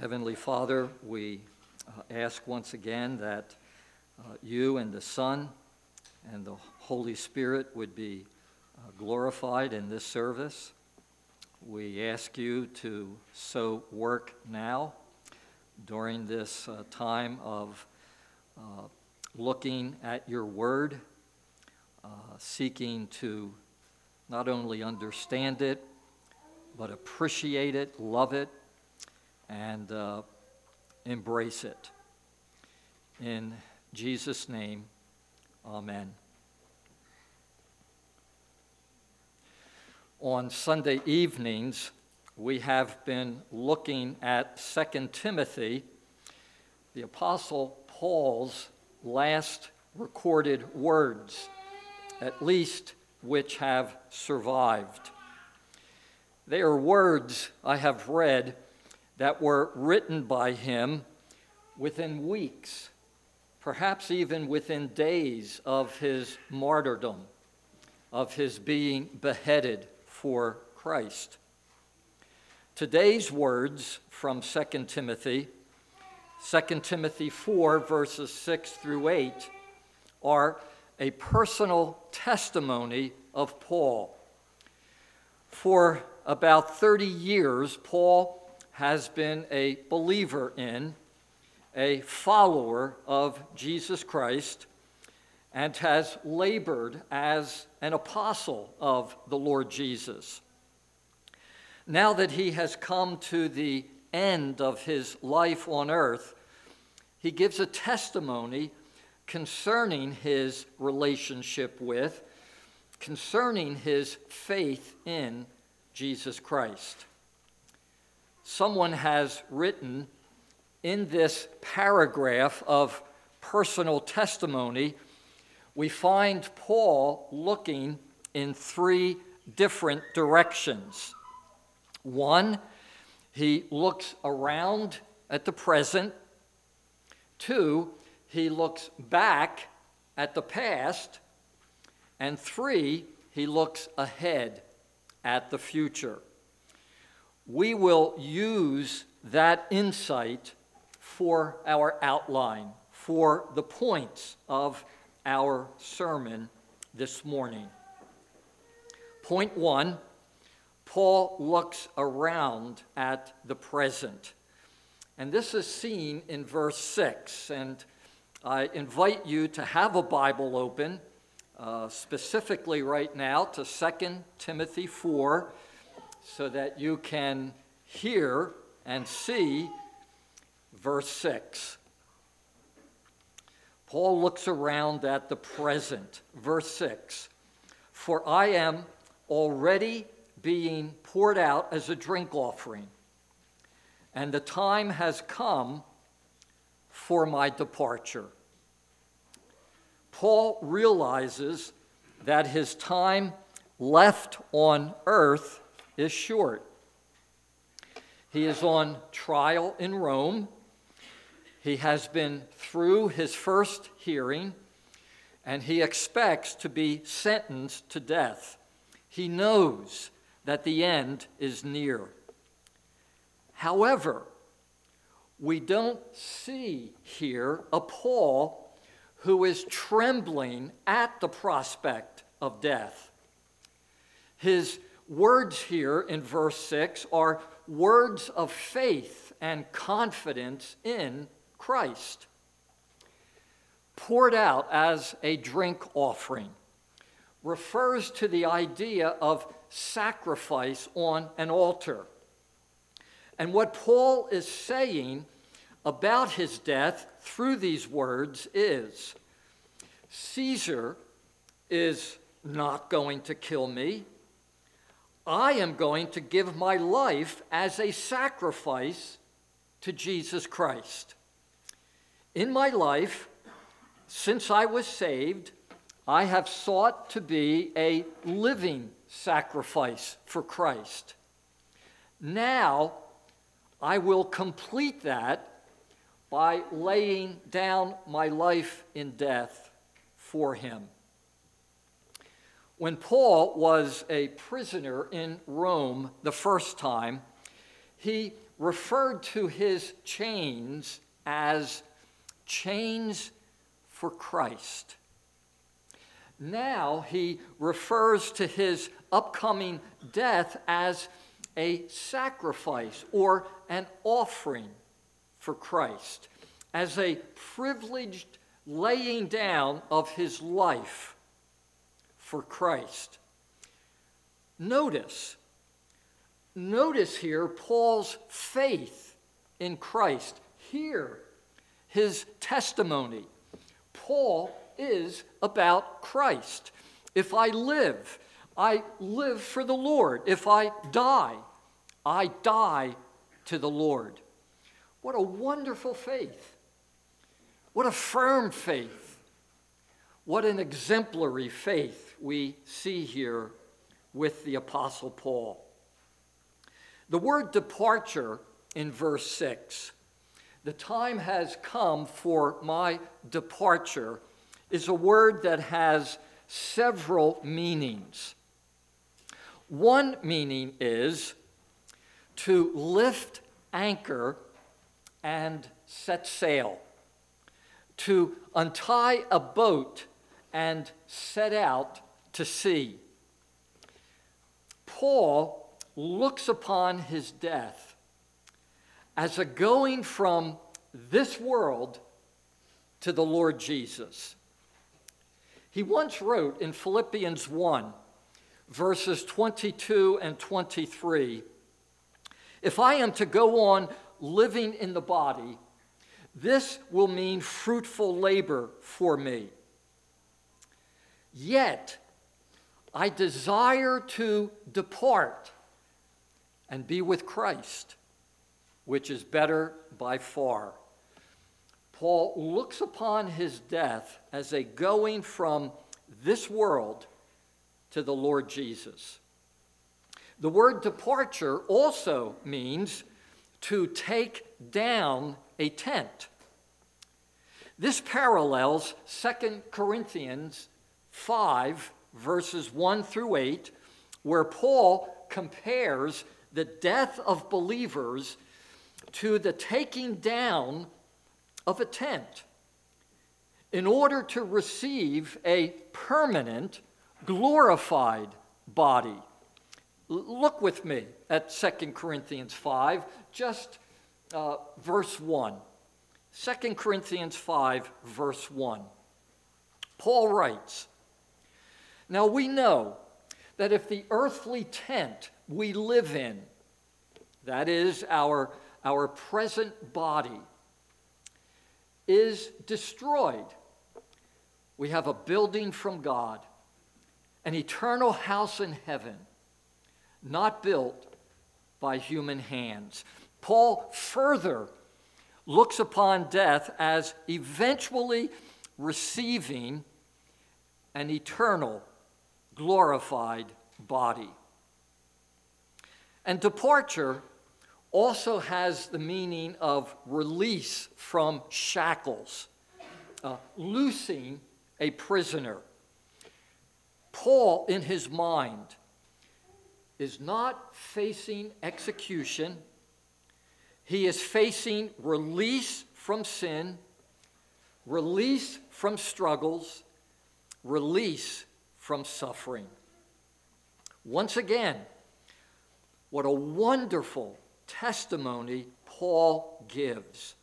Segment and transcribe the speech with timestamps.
[0.00, 1.40] Heavenly Father, we
[1.88, 3.56] uh, ask once again that
[4.20, 5.48] uh, you and the Son
[6.32, 8.24] and the Holy Spirit would be
[8.76, 10.72] uh, glorified in this service.
[11.66, 14.92] We ask you to so work now
[15.84, 17.84] during this uh, time of
[18.56, 18.82] uh,
[19.34, 21.00] looking at your word,
[22.04, 22.08] uh,
[22.38, 23.52] seeking to
[24.28, 25.82] not only understand it,
[26.76, 28.48] but appreciate it, love it,
[29.48, 30.22] and uh,
[31.04, 31.90] embrace it.
[33.20, 33.54] In
[33.92, 34.84] Jesus' name,
[35.66, 36.12] amen.
[40.20, 41.90] On Sunday evenings,
[42.36, 45.84] we have been looking at 2 Timothy,
[46.94, 48.68] the Apostle Paul's
[49.02, 51.48] last recorded words,
[52.20, 55.10] at least which have survived.
[56.46, 58.56] They are words I have read
[59.18, 61.04] that were written by him
[61.76, 62.88] within weeks,
[63.60, 67.20] perhaps even within days of his martyrdom,
[68.12, 71.36] of his being beheaded for Christ.
[72.74, 75.48] Today's words from 2 Timothy,
[76.48, 79.32] 2 Timothy 4, verses 6 through 8,
[80.22, 80.60] are
[81.00, 84.16] a personal testimony of Paul.
[85.48, 88.37] For about 30 years, Paul
[88.78, 90.94] has been a believer in,
[91.74, 94.66] a follower of Jesus Christ,
[95.52, 100.42] and has labored as an apostle of the Lord Jesus.
[101.88, 106.36] Now that he has come to the end of his life on earth,
[107.18, 108.70] he gives a testimony
[109.26, 112.22] concerning his relationship with,
[113.00, 115.46] concerning his faith in
[115.94, 117.07] Jesus Christ
[118.48, 120.08] someone has written
[120.82, 123.02] in this paragraph of
[123.42, 124.94] personal testimony,
[125.74, 127.98] we find Paul looking
[128.32, 129.18] in three
[129.54, 131.14] different directions.
[132.04, 132.58] One,
[133.32, 134.98] he looks around
[135.28, 136.14] at the present.
[137.38, 137.90] Two,
[138.28, 139.68] he looks back
[140.16, 141.20] at the past.
[142.18, 144.62] And three, he looks ahead
[145.22, 146.22] at the future
[147.48, 150.54] we will use that insight
[151.00, 154.84] for our outline, for the points of
[155.24, 156.50] our sermon
[156.94, 157.66] this morning.
[159.22, 159.96] Point one
[160.84, 164.34] Paul looks around at the present.
[165.18, 167.50] And this is seen in verse 6.
[167.50, 167.84] And
[168.42, 171.00] I invite you to have a Bible open,
[171.58, 175.52] uh, specifically right now to 2 Timothy 4
[176.36, 178.52] so that you can hear
[178.84, 179.68] and see
[180.74, 181.78] verse 6.
[183.86, 186.20] Paul looks around at the present.
[186.34, 187.28] Verse 6
[187.92, 188.84] For I am
[189.30, 190.06] already
[190.42, 192.88] being poured out as a drink offering,
[194.14, 195.82] and the time has come
[196.90, 198.26] for my departure.
[200.12, 201.72] Paul realizes
[202.24, 203.32] that his time
[203.78, 205.60] left on earth
[205.98, 206.64] is short.
[208.30, 210.48] He is on trial in Rome.
[211.60, 214.54] He has been through his first hearing,
[215.44, 218.56] and he expects to be sentenced to death.
[219.08, 220.10] He knows
[220.44, 222.10] that the end is near.
[223.54, 224.22] However,
[225.40, 228.72] we don't see here a Paul
[229.22, 233.10] who is trembling at the prospect of death.
[234.36, 242.26] His words here in verse 6 are words of faith and confidence in Christ,
[243.96, 246.50] poured out as a drink offering,
[247.42, 252.06] refers to the idea of sacrifice on an altar.
[253.38, 255.26] And what Paul is saying
[255.84, 259.14] about his death through these words is
[260.10, 260.96] Caesar
[261.70, 264.04] is not going to kill me.
[265.28, 269.18] I am going to give my life as a sacrifice
[269.82, 271.14] to Jesus Christ.
[272.34, 273.28] In my life,
[274.06, 275.50] since I was saved,
[276.06, 281.12] I have sought to be a living sacrifice for Christ.
[282.18, 282.94] Now,
[283.82, 285.62] I will complete that
[286.30, 289.70] by laying down my life in death
[290.16, 290.88] for Him.
[292.78, 297.22] When Paul was a prisoner in Rome the first time,
[297.96, 301.82] he referred to his chains as
[302.46, 303.32] chains
[303.88, 304.94] for Christ.
[306.38, 309.80] Now he refers to his upcoming
[310.12, 311.08] death as
[311.56, 314.68] a sacrifice or an offering
[315.40, 316.28] for Christ,
[316.72, 317.16] as a
[317.56, 318.38] privileged
[318.68, 321.16] laying down of his life
[322.28, 323.18] for Christ.
[324.58, 325.36] Notice,
[326.54, 329.16] notice here Paul's faith
[329.58, 330.38] in Christ.
[330.58, 331.20] Here,
[331.86, 333.24] his testimony.
[333.94, 336.70] Paul is about Christ.
[337.14, 338.18] If I live,
[338.58, 340.20] I live for the Lord.
[340.26, 341.36] If I die,
[342.04, 342.94] I die
[343.46, 344.20] to the Lord.
[345.00, 346.56] What a wonderful faith.
[347.72, 349.18] What a firm faith.
[350.26, 353.52] What an exemplary faith we see here
[354.12, 355.64] with the Apostle Paul.
[357.08, 358.40] The word departure
[358.74, 359.92] in verse 6,
[360.64, 363.00] the time has come for my
[363.30, 364.20] departure,
[364.70, 368.34] is a word that has several meanings.
[369.68, 371.34] One meaning is
[372.36, 373.40] to lift
[373.72, 374.36] anchor
[375.22, 376.78] and set sail,
[377.98, 380.06] to untie a boat
[380.52, 382.00] and set out
[382.38, 382.94] to sea.
[384.86, 387.96] Paul looks upon his death
[389.16, 390.56] as a going from
[390.94, 391.98] this world
[393.00, 394.36] to the Lord Jesus.
[395.72, 397.92] He once wrote in Philippians 1,
[398.68, 401.42] verses 22 and 23
[402.62, 403.88] If I am to go on
[404.20, 405.58] living in the body,
[406.36, 409.48] this will mean fruitful labor for me.
[411.34, 411.98] Yet,
[412.98, 415.52] I desire to depart
[416.68, 417.94] and be with Christ,
[418.86, 420.72] which is better by far.
[421.92, 425.70] Paul looks upon his death as a going from
[426.24, 427.06] this world
[427.92, 429.20] to the Lord Jesus.
[430.40, 433.04] The word departure also means
[433.60, 434.42] to take
[434.72, 436.26] down a tent.
[437.78, 440.68] This parallels 2 Corinthians
[441.12, 443.70] 5, verses 1 through 8,
[444.22, 448.36] where Paul compares the death of believers
[449.12, 450.86] to the taking down
[451.66, 452.44] of a tent
[453.72, 456.80] in order to receive a permanent,
[457.26, 458.28] glorified
[458.66, 459.16] body.
[460.08, 463.78] Look with me at 2 Corinthians 5, just
[464.32, 465.54] uh, verse 1.
[466.42, 468.80] 2 Corinthians 5, verse 1.
[469.98, 470.88] Paul writes
[472.08, 472.96] Now we know
[473.56, 476.42] that if the earthly tent we live in,
[477.44, 478.52] that is our,
[478.84, 480.40] our present body,
[482.06, 483.46] is destroyed,
[484.76, 486.40] we have a building from God,
[487.44, 489.16] an eternal house in heaven
[490.22, 491.14] not built
[491.80, 493.04] by human hands.
[493.40, 494.68] Paul further
[495.46, 498.30] looks upon death as eventually
[498.76, 499.84] receiving
[500.94, 501.82] an eternal,
[502.58, 503.46] glorified
[503.78, 504.28] body.
[506.26, 507.22] And departure
[507.90, 512.48] also has the meaning of release from shackles,
[513.24, 514.40] uh, loosing
[514.78, 515.58] a prisoner.
[517.12, 518.76] Paul, in his mind,
[519.98, 522.58] is not facing execution,
[523.84, 526.76] he is facing release from sin,
[527.86, 529.82] release from struggles,
[530.62, 531.46] release
[531.88, 532.66] from suffering.
[534.04, 534.76] Once again,
[536.10, 540.34] what a wonderful testimony Paul gives.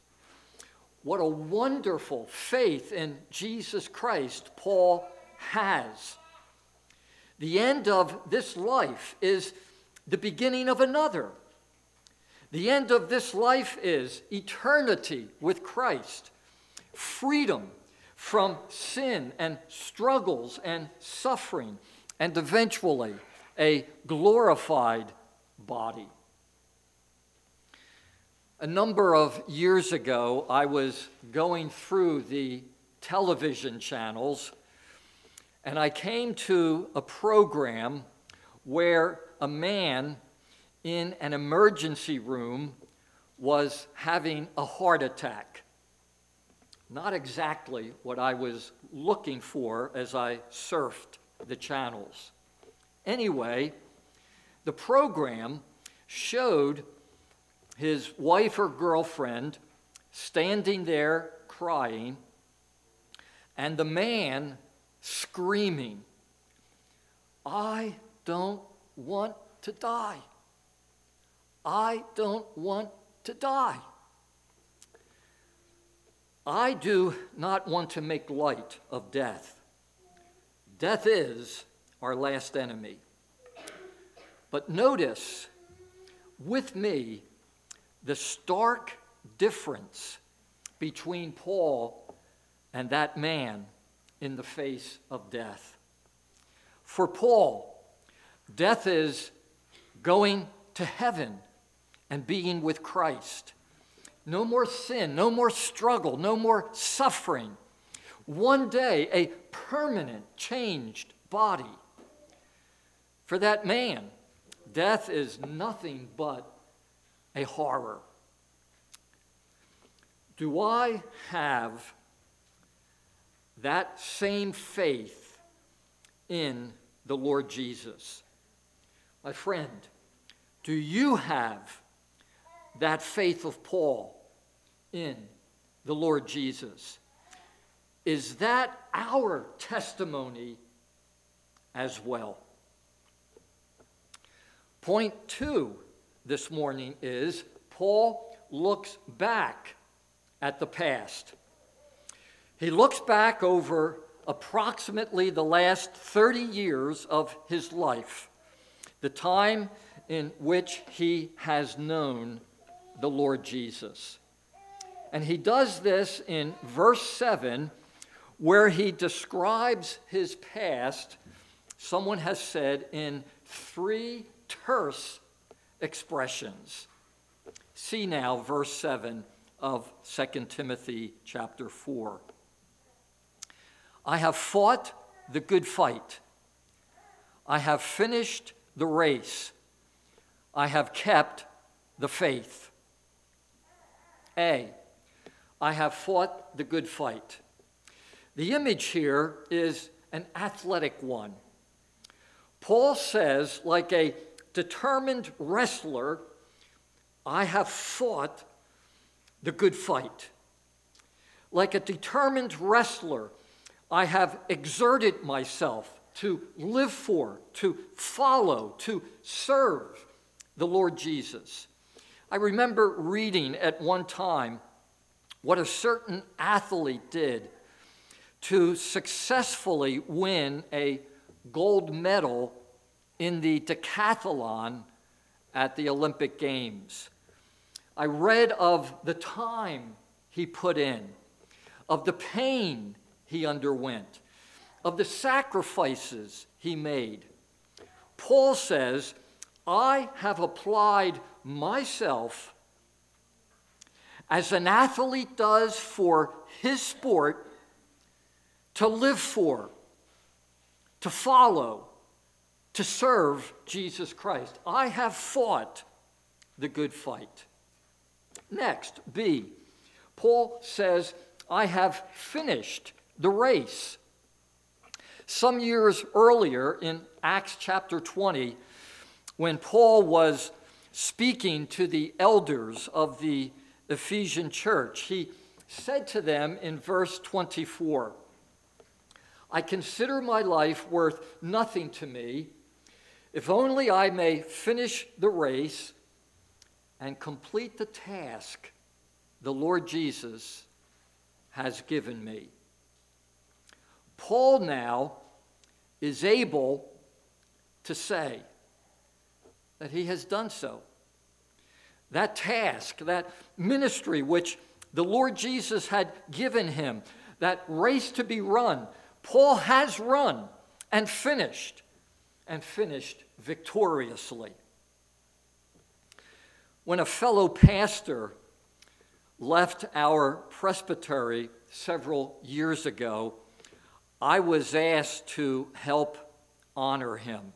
[1.03, 6.17] What a wonderful faith in Jesus Christ Paul has.
[7.37, 9.53] The end of this life is
[10.07, 11.29] the beginning of another.
[12.51, 16.31] The end of this life is eternity with Christ,
[16.95, 17.69] freedom
[18.25, 21.77] from sin and struggles and suffering,
[22.19, 23.13] and eventually
[23.59, 25.05] a glorified
[25.59, 26.07] body.
[28.59, 32.63] A number of years ago, I was going through the
[32.99, 34.53] television channels
[35.63, 38.05] and I came to a program
[38.63, 40.17] where a man
[40.83, 42.73] in an emergency room
[43.37, 45.61] was having a heart attack.
[46.95, 52.31] Not exactly what I was looking for as I surfed the channels.
[53.05, 53.73] Anyway,
[54.63, 55.59] the program
[56.07, 56.85] showed
[57.75, 59.57] his wife or girlfriend
[60.11, 62.15] standing there crying,
[63.57, 64.57] and the man
[65.01, 66.01] screaming,
[67.45, 68.61] I don't
[68.95, 70.19] want to die.
[71.65, 72.87] I don't want
[73.25, 73.79] to die.
[76.45, 79.61] I do not want to make light of death.
[80.77, 81.65] Death is
[82.01, 82.97] our last enemy.
[84.51, 85.47] But notice
[86.37, 87.23] with me
[88.03, 88.97] the stark
[89.37, 90.19] difference
[90.77, 92.15] between Paul
[92.73, 93.65] and that man
[94.21, 95.77] in the face of death.
[96.83, 97.83] For Paul,
[98.55, 99.31] death is
[100.03, 101.39] going to heaven
[102.09, 103.53] and being with Christ.
[104.25, 107.55] No more sin, no more struggle, no more suffering.
[108.25, 111.63] One day, a permanent, changed body.
[113.25, 114.05] For that man,
[114.73, 116.51] death is nothing but
[117.35, 117.99] a horror.
[120.37, 121.93] Do I have
[123.61, 125.37] that same faith
[126.29, 126.73] in
[127.05, 128.23] the Lord Jesus?
[129.23, 129.87] My friend,
[130.63, 131.81] do you have
[132.79, 134.15] that faith of Paul
[134.91, 135.15] in
[135.85, 136.99] the Lord Jesus?
[138.05, 140.57] Is that our testimony
[141.73, 142.37] as well?
[144.81, 145.75] Point two
[146.25, 149.75] this morning is Paul looks back
[150.41, 151.33] at the past.
[152.57, 158.29] He looks back over approximately the last 30 years of his life,
[159.01, 159.69] the time
[160.07, 162.41] in which he has known
[162.99, 164.19] the Lord Jesus.
[165.11, 167.71] And he does this in verse 7,
[168.37, 171.17] where he describes his past,
[171.77, 175.19] someone has said, in three terse
[175.81, 176.87] expressions.
[177.73, 179.23] See now verse 7
[179.59, 182.19] of 2 Timothy chapter 4.
[184.05, 184.93] I have fought
[185.31, 186.19] the good fight.
[187.47, 189.51] I have finished the race.
[190.53, 191.45] I have kept
[191.97, 192.71] the faith.
[194.37, 194.69] A.
[195.61, 197.39] I have fought the good fight.
[198.35, 201.33] The image here is an athletic one.
[202.59, 204.13] Paul says, like a
[204.53, 206.19] determined wrestler,
[207.25, 208.43] I have fought
[209.43, 210.29] the good fight.
[211.51, 213.31] Like a determined wrestler,
[213.89, 220.05] I have exerted myself to live for, to follow, to serve
[220.57, 221.67] the Lord Jesus.
[222.35, 224.59] I remember reading at one time
[225.41, 227.47] what a certain athlete did
[228.41, 230.99] to successfully win a
[231.53, 232.51] gold medal
[233.19, 234.83] in the decathlon
[235.53, 237.09] at the Olympic Games.
[237.95, 239.95] I read of the time
[240.29, 241.07] he put in,
[241.87, 244.19] of the pain he underwent,
[244.83, 247.23] of the sacrifices he made.
[248.17, 249.13] Paul says,
[249.67, 252.53] I have applied myself
[254.29, 257.51] as an athlete does for his sport
[258.75, 259.69] to live for,
[261.01, 261.87] to follow,
[262.73, 264.59] to serve Jesus Christ.
[264.65, 265.83] I have fought
[266.57, 267.45] the good fight.
[268.51, 269.45] Next, B.
[270.15, 271.13] Paul says,
[271.49, 273.97] I have finished the race.
[275.25, 278.55] Some years earlier in Acts chapter 20,
[279.37, 280.51] when Paul was
[280.91, 283.51] speaking to the elders of the
[283.89, 285.29] Ephesian church, he
[285.67, 288.13] said to them in verse 24,
[289.51, 292.47] I consider my life worth nothing to me
[293.33, 295.91] if only I may finish the race
[297.01, 298.71] and complete the task
[299.41, 300.63] the Lord Jesus
[301.49, 302.47] has given me.
[304.17, 305.17] Paul now
[305.99, 306.89] is able
[307.83, 308.41] to say
[309.79, 310.81] that he has done so.
[312.11, 314.57] That task, that ministry which
[314.93, 317.01] the Lord Jesus had given him,
[317.39, 318.87] that race to be run,
[319.23, 320.47] Paul has run
[320.91, 321.81] and finished
[322.47, 324.53] and finished victoriously.
[326.83, 328.33] When a fellow pastor
[329.39, 333.33] left our presbytery several years ago,
[334.21, 336.17] I was asked to help
[336.75, 337.51] honor him.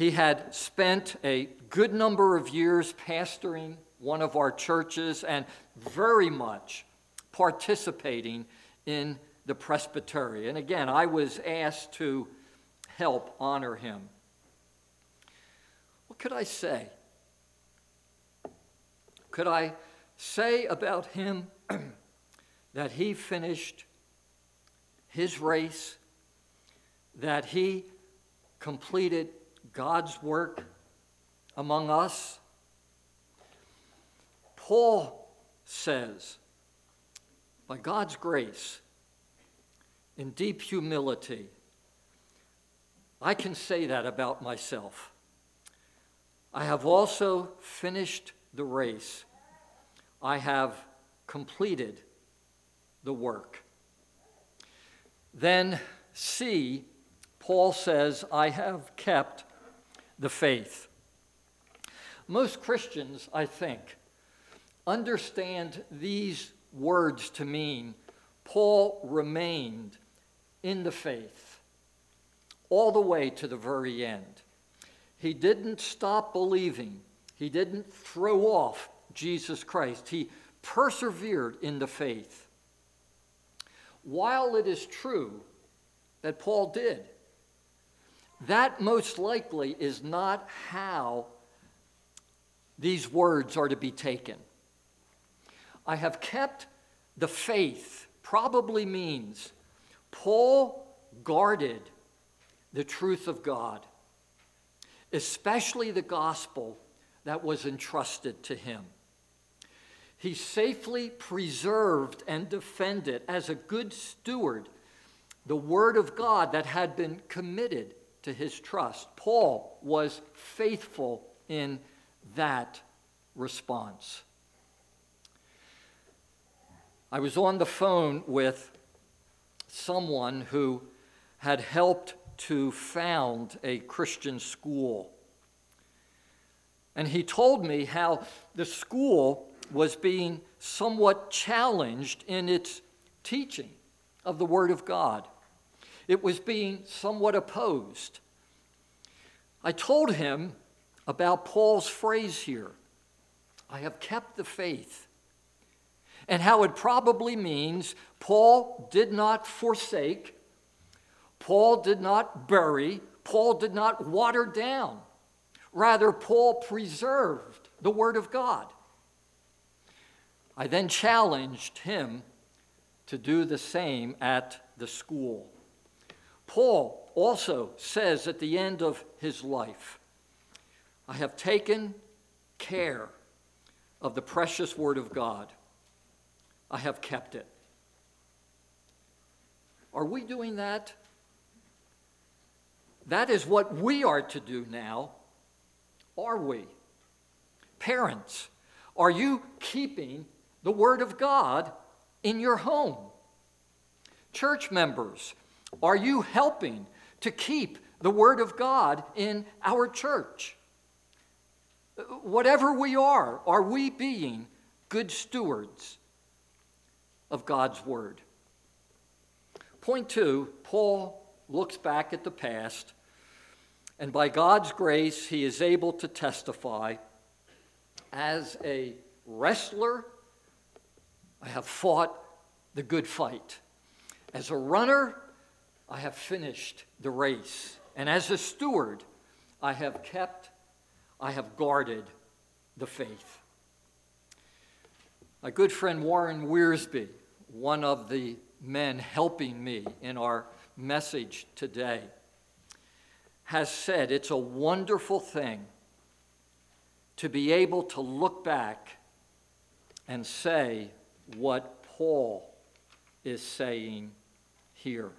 [0.00, 5.44] He had spent a good number of years pastoring one of our churches and
[5.76, 6.86] very much
[7.32, 8.46] participating
[8.86, 10.48] in the presbytery.
[10.48, 12.28] And again, I was asked to
[12.96, 14.08] help honor him.
[16.06, 16.88] What could I say?
[19.30, 19.74] Could I
[20.16, 21.46] say about him
[22.72, 23.84] that he finished
[25.08, 25.98] his race,
[27.16, 27.84] that he
[28.60, 29.28] completed
[29.72, 30.64] God's work
[31.56, 32.38] among us?
[34.56, 35.28] Paul
[35.64, 36.38] says,
[37.66, 38.80] by God's grace,
[40.16, 41.46] in deep humility,
[43.22, 45.12] I can say that about myself.
[46.52, 49.24] I have also finished the race.
[50.22, 50.74] I have
[51.26, 52.00] completed
[53.04, 53.62] the work.
[55.32, 55.78] Then,
[56.12, 56.84] C,
[57.38, 59.44] Paul says, I have kept
[60.20, 60.86] the faith.
[62.28, 63.80] Most Christians, I think,
[64.86, 67.94] understand these words to mean
[68.44, 69.96] Paul remained
[70.62, 71.60] in the faith
[72.68, 74.42] all the way to the very end.
[75.18, 77.00] He didn't stop believing,
[77.34, 80.08] he didn't throw off Jesus Christ.
[80.08, 80.30] He
[80.62, 82.46] persevered in the faith.
[84.02, 85.40] While it is true
[86.22, 87.04] that Paul did,
[88.46, 91.26] that most likely is not how
[92.78, 94.36] these words are to be taken.
[95.86, 96.66] I have kept
[97.16, 99.52] the faith, probably means
[100.10, 100.86] Paul
[101.22, 101.82] guarded
[102.72, 103.84] the truth of God,
[105.12, 106.78] especially the gospel
[107.24, 108.84] that was entrusted to him.
[110.16, 114.68] He safely preserved and defended as a good steward
[115.46, 119.14] the word of God that had been committed to his trust.
[119.16, 121.80] Paul was faithful in
[122.34, 122.80] that
[123.34, 124.22] response.
[127.12, 128.70] I was on the phone with
[129.66, 130.82] someone who
[131.38, 135.10] had helped to found a Christian school.
[136.94, 142.82] And he told me how the school was being somewhat challenged in its
[143.22, 143.70] teaching
[144.24, 145.26] of the Word of God.
[146.10, 148.18] It was being somewhat opposed.
[149.62, 150.54] I told him
[151.06, 152.72] about Paul's phrase here
[153.70, 155.06] I have kept the faith,
[156.26, 160.34] and how it probably means Paul did not forsake,
[161.38, 164.98] Paul did not bury, Paul did not water down.
[165.72, 168.66] Rather, Paul preserved the Word of God.
[170.56, 172.24] I then challenged him
[173.06, 175.52] to do the same at the school.
[176.50, 180.00] Paul also says at the end of his life,
[181.06, 181.94] I have taken
[182.58, 183.08] care
[184.02, 185.52] of the precious Word of God.
[186.68, 187.46] I have kept it.
[189.94, 190.92] Are we doing that?
[193.06, 195.12] That is what we are to do now.
[196.18, 196.64] Are we?
[197.78, 198.48] Parents,
[198.96, 200.26] are you keeping
[200.64, 201.70] the Word of God
[202.24, 202.96] in your home?
[204.32, 205.34] Church members,
[205.82, 206.86] are you helping
[207.20, 210.56] to keep the Word of God in our church?
[212.22, 214.46] Whatever we are, are we being
[214.88, 215.98] good stewards
[217.30, 218.20] of God's Word?
[219.80, 222.92] Point two Paul looks back at the past,
[223.98, 226.96] and by God's grace, he is able to testify
[228.12, 228.94] as a
[229.26, 230.04] wrestler,
[231.42, 232.18] I have fought
[232.74, 233.58] the good fight.
[234.34, 235.16] As a runner,
[235.90, 237.76] I have finished the race.
[237.96, 239.02] And as a steward,
[239.62, 240.50] I have kept
[241.20, 242.04] I have guarded
[242.78, 243.38] the faith.
[245.42, 247.08] My good friend Warren Wiersbe,
[247.52, 252.00] one of the men helping me in our message today,
[253.44, 255.66] has said it's a wonderful thing
[257.16, 258.96] to be able to look back
[260.08, 260.90] and say
[261.36, 262.54] what Paul
[263.24, 264.10] is saying
[264.72, 265.12] here.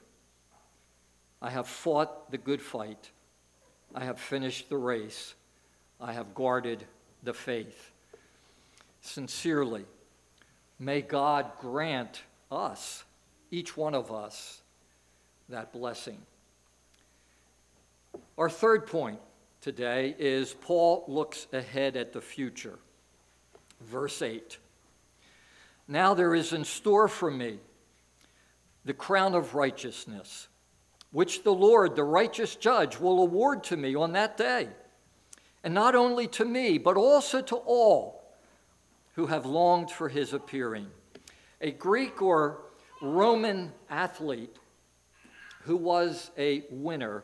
[1.41, 3.11] I have fought the good fight.
[3.95, 5.33] I have finished the race.
[5.99, 6.85] I have guarded
[7.23, 7.91] the faith.
[9.01, 9.85] Sincerely,
[10.79, 13.03] may God grant us,
[13.49, 14.61] each one of us,
[15.49, 16.19] that blessing.
[18.37, 19.19] Our third point
[19.61, 22.79] today is Paul looks ahead at the future.
[23.81, 24.57] Verse 8
[25.87, 27.59] Now there is in store for me
[28.85, 30.47] the crown of righteousness,
[31.11, 34.69] which the Lord, the righteous judge, will award to me on that day
[35.63, 38.23] and not only to me, but also to all
[39.15, 40.87] who have longed for his appearing.
[41.59, 42.61] A Greek or
[43.01, 44.55] Roman athlete
[45.63, 47.23] who was a winner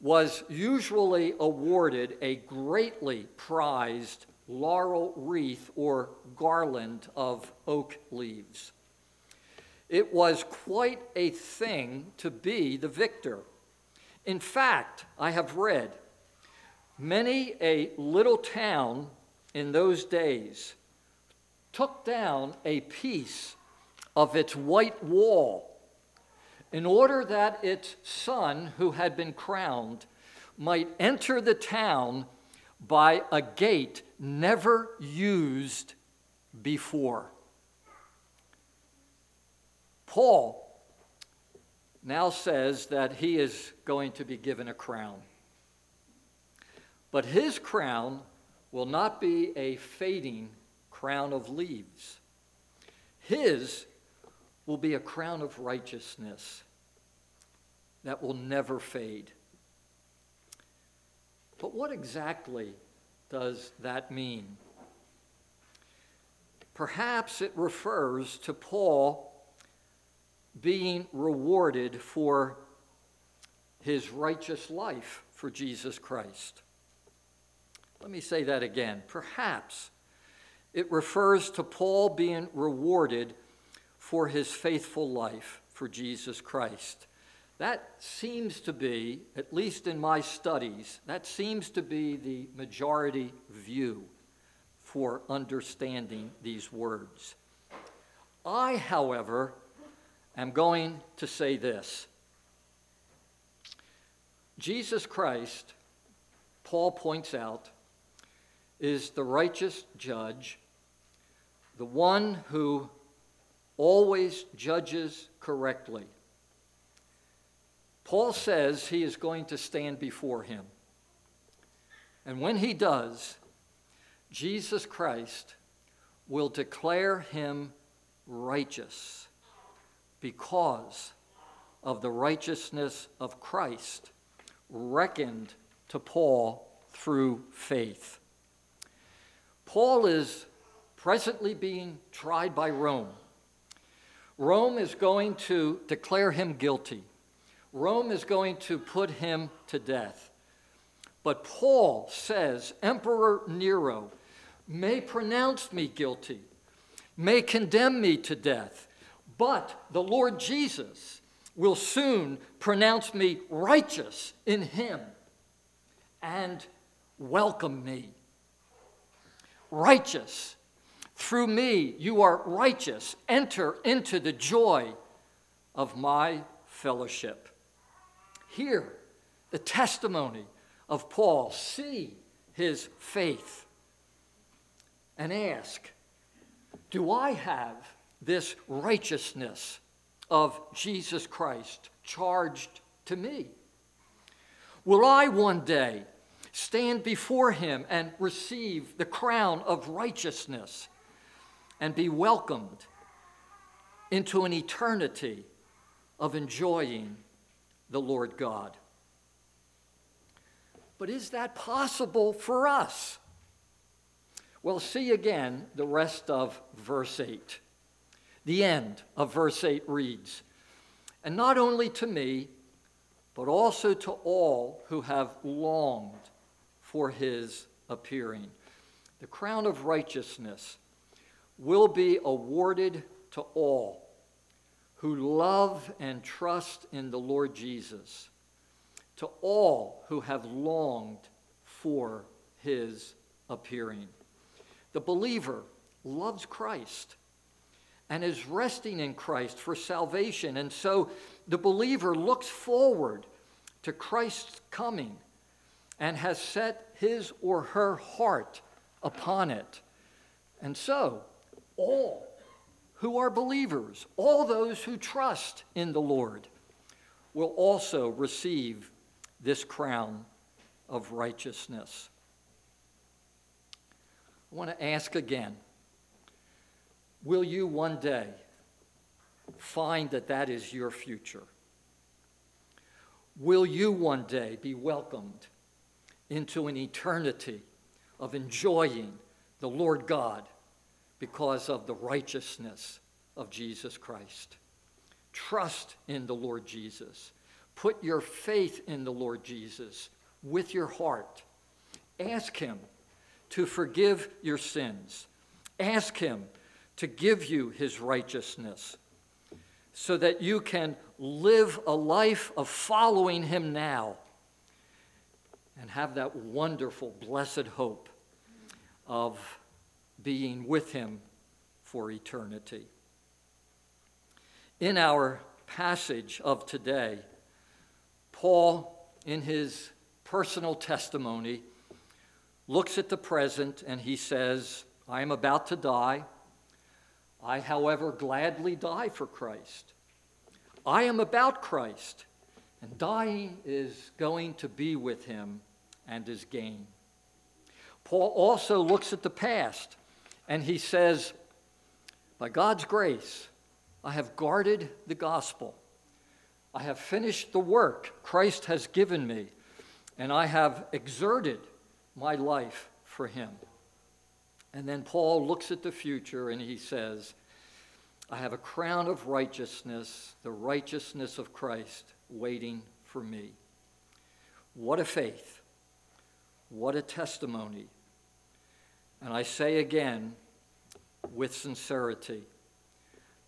[0.00, 8.72] was usually awarded a greatly prized laurel wreath or garland of oak leaves.
[9.88, 13.40] It was quite a thing to be the victor.
[14.26, 15.92] In fact, I have read
[16.98, 19.08] many a little town
[19.54, 20.74] in those days
[21.72, 23.54] took down a piece
[24.16, 25.78] of its white wall
[26.72, 30.04] in order that its son, who had been crowned,
[30.56, 32.26] might enter the town
[32.86, 35.94] by a gate never used
[36.62, 37.30] before.
[40.08, 40.66] Paul
[42.02, 45.20] now says that he is going to be given a crown.
[47.10, 48.20] But his crown
[48.72, 50.48] will not be a fading
[50.90, 52.20] crown of leaves.
[53.20, 53.84] His
[54.64, 56.64] will be a crown of righteousness
[58.02, 59.30] that will never fade.
[61.58, 62.72] But what exactly
[63.28, 64.56] does that mean?
[66.72, 69.27] Perhaps it refers to Paul
[70.60, 72.58] being rewarded for
[73.80, 76.62] his righteous life for Jesus Christ.
[78.00, 79.02] Let me say that again.
[79.06, 79.90] Perhaps
[80.72, 83.34] it refers to Paul being rewarded
[83.96, 87.06] for his faithful life for Jesus Christ.
[87.58, 93.32] That seems to be, at least in my studies, that seems to be the majority
[93.50, 94.04] view
[94.80, 97.34] for understanding these words.
[98.46, 99.54] I, however,
[100.42, 102.06] am going to say this
[104.58, 105.74] Jesus Christ,
[106.64, 107.70] Paul points out,
[108.80, 110.58] is the righteous judge,
[111.76, 112.88] the one who
[113.76, 116.04] always judges correctly.
[118.04, 120.64] Paul says he is going to stand before him.
[122.24, 123.36] And when he does,
[124.30, 125.56] Jesus Christ
[126.26, 127.72] will declare him
[128.26, 129.27] righteous
[130.20, 131.12] because
[131.82, 134.10] of the righteousness of Christ
[134.68, 135.54] reckoned
[135.88, 138.18] to Paul through faith.
[139.64, 140.46] Paul is
[140.96, 143.08] presently being tried by Rome.
[144.36, 147.04] Rome is going to declare him guilty.
[147.72, 150.30] Rome is going to put him to death.
[151.22, 154.10] But Paul says Emperor Nero
[154.66, 156.40] may pronounce me guilty,
[157.16, 158.87] may condemn me to death,
[159.38, 161.22] but the Lord Jesus
[161.56, 165.00] will soon pronounce me righteous in him
[166.22, 166.64] and
[167.18, 168.10] welcome me.
[169.70, 170.56] Righteous.
[171.14, 173.16] Through me, you are righteous.
[173.28, 174.92] Enter into the joy
[175.74, 177.48] of my fellowship
[178.58, 178.92] hear
[179.50, 180.44] the testimony
[180.88, 182.16] of Paul, see
[182.52, 183.66] his faith,
[185.16, 185.90] and ask
[186.90, 187.76] Do I have
[188.20, 189.80] this righteousness
[190.30, 193.48] of Jesus Christ charged to me?
[194.84, 196.04] Will I one day
[196.52, 200.88] stand before him and receive the crown of righteousness
[201.80, 202.86] and be welcomed
[204.10, 205.44] into an eternity
[206.18, 207.16] of enjoying
[207.90, 208.76] the Lord God.
[210.98, 213.18] But is that possible for us?
[214.62, 217.60] Well, see again the rest of verse 8.
[218.48, 220.42] The end of verse 8 reads,
[221.22, 222.48] And not only to me,
[223.34, 226.30] but also to all who have longed
[226.80, 228.46] for his appearing.
[229.20, 230.78] The crown of righteousness
[231.58, 234.08] will be awarded to all
[234.94, 238.30] who love and trust in the Lord Jesus,
[239.16, 241.28] to all who have longed
[241.64, 242.24] for
[242.56, 243.14] his
[243.50, 244.08] appearing.
[244.94, 245.64] The believer
[246.02, 247.16] loves Christ
[248.10, 250.56] and is resting in Christ for salvation.
[250.56, 251.10] And so
[251.46, 253.26] the believer looks forward
[253.82, 255.16] to Christ's coming
[256.00, 258.60] and has set his or her heart
[259.02, 259.80] upon it.
[260.60, 261.22] And so
[261.76, 262.26] all
[262.94, 266.48] who are believers, all those who trust in the Lord,
[267.34, 268.90] will also receive
[269.40, 270.24] this crown
[270.88, 272.10] of righteousness.
[274.50, 275.56] I want to ask again
[277.24, 278.26] Will you one day
[279.58, 281.44] find that that is your future?
[283.38, 285.46] Will you one day be welcomed
[286.30, 287.62] into an eternity
[288.18, 289.12] of enjoying
[289.60, 290.44] the Lord God?
[291.18, 293.00] because of the righteousness
[293.36, 294.56] of Jesus Christ.
[295.32, 297.32] Trust in the Lord Jesus.
[297.74, 300.10] Put your faith in the Lord Jesus
[300.42, 301.42] with your heart.
[302.18, 302.78] Ask Him
[303.50, 305.26] to forgive your sins.
[305.78, 306.44] Ask Him
[306.98, 308.96] to give you His righteousness
[309.92, 314.16] so that you can live a life of following Him now
[315.80, 318.08] and have that wonderful, blessed hope
[319.06, 319.38] of
[320.22, 321.20] being with Him
[321.82, 322.86] for eternity.
[324.80, 327.18] In our passage of today,
[328.32, 329.90] Paul, in his
[330.24, 331.62] personal testimony,
[332.66, 336.24] looks at the present and he says, I am about to die.
[337.42, 339.92] I, however, gladly die for Christ.
[340.84, 342.26] I am about Christ,
[342.82, 345.60] and dying is going to be with him
[346.06, 346.86] and is gain.
[348.04, 349.96] Paul also looks at the past
[350.48, 351.34] and he says,
[352.38, 353.48] By God's grace,
[354.02, 355.74] I have guarded the gospel.
[356.74, 359.48] I have finished the work Christ has given me,
[360.16, 361.60] and I have exerted
[362.16, 363.50] my life for him.
[364.74, 367.34] And then Paul looks at the future and he says,
[368.30, 373.52] I have a crown of righteousness, the righteousness of Christ, waiting for me.
[374.74, 375.62] What a faith!
[376.70, 377.86] What a testimony.
[379.22, 380.34] And I say again,
[381.34, 382.42] with sincerity,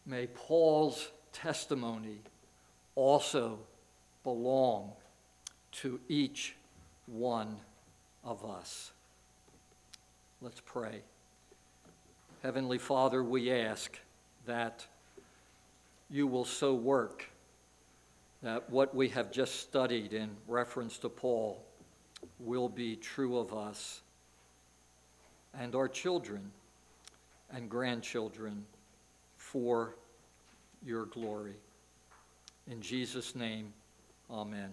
[0.07, 2.23] may Paul's testimony
[2.95, 3.59] also
[4.25, 4.93] belong
[5.73, 6.57] to each
[7.07, 7.59] one
[8.25, 8.93] of us.
[10.43, 11.03] Let's pray.
[12.43, 13.99] Heavenly Father, we ask
[14.47, 14.87] that
[16.09, 17.29] you will so work
[18.43, 21.63] that what we have just studied in reference to Paul
[22.39, 24.01] will be true of us
[25.53, 26.51] and our children
[27.53, 28.65] and grandchildren
[29.37, 29.95] for
[30.83, 31.57] your glory.
[32.67, 33.75] In Jesus' name,
[34.31, 34.71] amen.